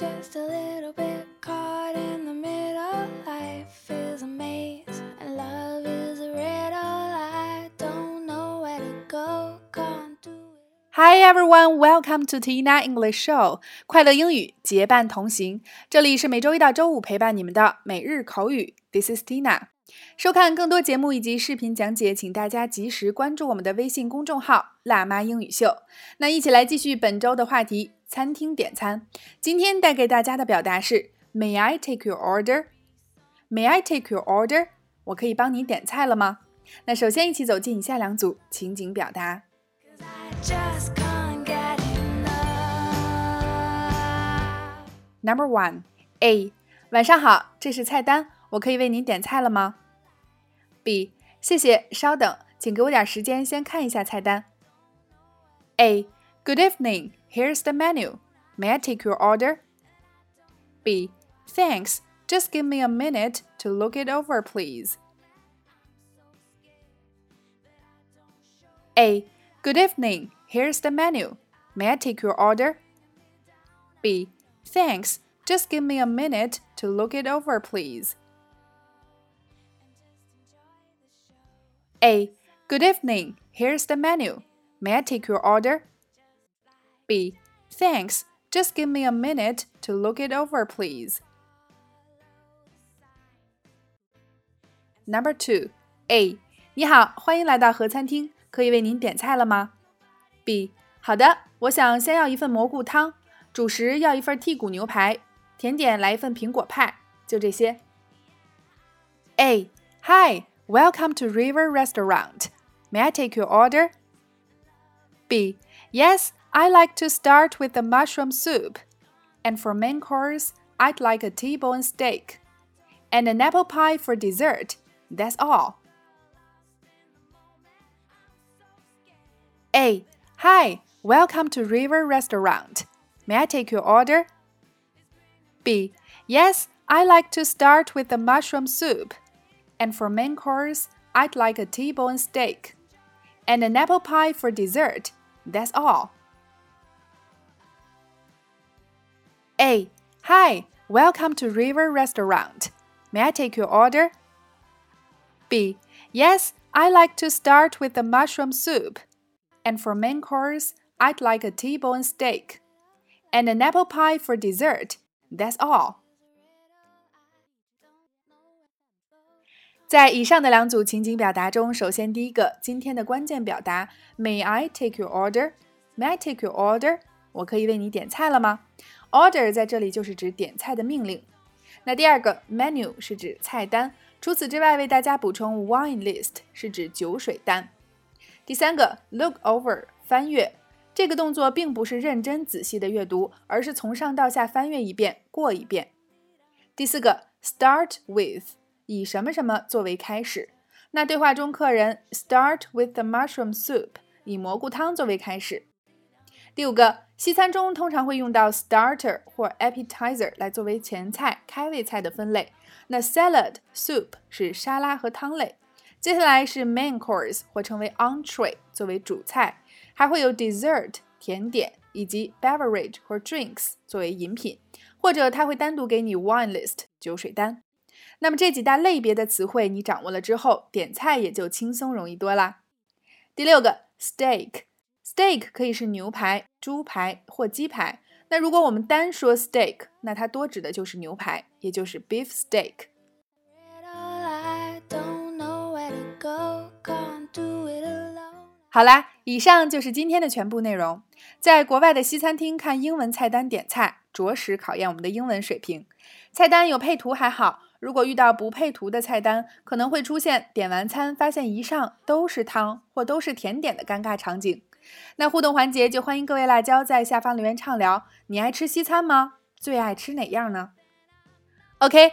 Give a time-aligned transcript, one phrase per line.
[0.00, 3.06] just a little bit caught in the middle.
[3.26, 6.72] Life is a maze and love is a riddle.
[6.72, 10.92] I don't know where to go, can't do it.
[10.92, 15.60] Hi everyone, welcome to Tina English Show，快乐英语结伴同行。
[15.90, 18.72] 这里是每周一到周五陪伴你们的每日口语。
[18.90, 19.64] This is Tina。
[20.16, 25.76] 收看更多节目以及视频讲解，请大家及时关注我们的微信公众号“辣妈英语秀”。
[26.18, 29.06] 那一起来继续本周的话题：餐厅点餐。
[29.40, 34.70] 今天带给大家的表达是 “May I take your order？”May I take your order？
[35.04, 36.40] 我可以帮你点菜了吗？
[36.86, 39.44] 那首先一起走进以下两组情景表达。
[45.20, 45.82] Number one,
[46.18, 46.52] A.
[46.90, 49.76] 晚上好，这是菜单，我可以为您点菜了吗
[50.82, 51.12] ？B.
[51.40, 54.46] 谢谢，稍等，请给我点时间先看一下菜单。
[55.76, 56.08] A.
[56.44, 57.19] Good evening.
[57.30, 58.18] Here's the menu.
[58.56, 59.62] May I take your order?
[60.82, 61.10] B.
[61.48, 62.02] Thanks.
[62.26, 64.98] Just give me a minute to look it over, please.
[68.98, 69.24] A.
[69.62, 70.32] Good evening.
[70.48, 71.36] Here's the menu.
[71.76, 72.78] May I take your order?
[74.02, 74.28] B.
[74.66, 75.20] Thanks.
[75.46, 78.16] Just give me a minute to look it over, please.
[82.02, 82.32] A.
[82.66, 83.38] Good evening.
[83.52, 84.42] Here's the menu.
[84.80, 85.84] May I take your order?
[87.09, 87.37] B.
[87.71, 88.23] Thanks.
[88.51, 91.19] Just give me a minute to look it over, please.
[95.05, 95.69] Number two.
[96.07, 96.37] A.
[96.75, 99.73] 你好，欢迎来到和餐厅，可以为您点菜了吗？
[100.43, 100.71] B.
[101.01, 103.13] 好的，我想先要一份蘑菇汤，
[103.53, 105.19] 主食要一份剔骨牛排，
[105.57, 107.79] 甜点来一份苹果派，就这些。
[109.37, 109.69] A.
[110.03, 112.47] Hi, welcome to River Restaurant.
[112.91, 113.91] May I take your order?
[115.27, 115.57] B.
[115.91, 118.80] Yes, I like to start with the mushroom soup.
[119.44, 122.40] And for main course, I'd like a T-bone steak.
[123.12, 124.76] And an apple pie for dessert.
[125.10, 125.80] That's all.
[129.74, 130.04] A.
[130.38, 132.84] Hi, welcome to River Restaurant.
[133.28, 134.26] May I take your order?
[135.62, 135.92] B.
[136.26, 139.14] Yes, I like to start with the mushroom soup.
[139.78, 142.74] And for main course, I'd like a T-bone steak.
[143.46, 145.12] And an apple pie for dessert.
[145.46, 146.12] That's all.
[149.59, 149.89] A.
[150.23, 152.71] Hi, welcome to River Restaurant.
[153.11, 154.11] May I take your order?
[155.49, 155.77] B.
[156.11, 158.99] Yes, I like to start with the mushroom soup.
[159.63, 162.61] And for main course, I'd like a T-bone steak.
[163.31, 164.97] And an apple pie for dessert.
[165.31, 165.95] That's all.
[169.87, 175.53] 在以上的两组情景表达中，首先第一个，今天的关键表达，May I take your order?
[175.95, 176.99] May I take your order?
[177.33, 178.61] 我可以为你点菜了吗
[179.10, 181.22] ？Order 在这里就是指点菜的命令。
[181.84, 183.94] 那第二个，menu 是指菜单。
[184.20, 187.70] 除此之外，为大家补充，wine list 是指酒水单。
[188.44, 190.52] 第三个，look over 翻阅，
[190.94, 195.88] 这个动作并不是认真仔细的阅读，而是从上到下翻阅一遍，过一遍。
[196.76, 198.56] 第四个，start with
[198.86, 200.50] 以什么什么作为开始。
[200.90, 203.90] 那对话中，客人 start with the mushroom soup
[204.24, 205.62] 以蘑菇汤作为开始。
[206.54, 212.52] 第五个，西餐中通常会用到 starter 或 appetizer 来作为前菜、开胃菜的分类。
[212.88, 215.56] 那 salad、soup 是沙拉和汤类。
[216.00, 219.62] 接下来是 main course 或称为 entree 作为主菜，
[219.94, 224.58] 还会有 dessert 甜点以及 beverage 或 drinks 作为饮品，
[224.98, 227.62] 或者它会单独给你 wine list 酒水单。
[228.18, 232.62] 那么这几大类别的词汇你掌握了之后，点菜也就轻松容易多啦。
[233.36, 234.62] 第六个，steak
[235.10, 238.00] steak，steak 可以是牛排、猪排或鸡排。
[238.28, 242.74] 那如果我们单说 steak，那它多指的就是牛排，也就是 beef steak。
[243.56, 248.46] Riddle, don't know where to go, can't do it alone.
[248.70, 251.02] 好啦，以上就是今天的全部内容。
[251.40, 255.86] 在国外的西餐厅看英文菜单点菜，着实考验我们的英文水平。
[256.32, 264.62] 菜单有配图还好，如果遇到不配图的菜单，可能会出现点完餐发现一上都是汤或都是甜点的尴尬场景。
[265.16, 269.34] 那互动环节就欢迎各位辣椒在下方留言畅聊，你爱吃西餐吗？
[269.56, 270.70] 最爱吃哪样呢
[271.78, 272.12] ？OK，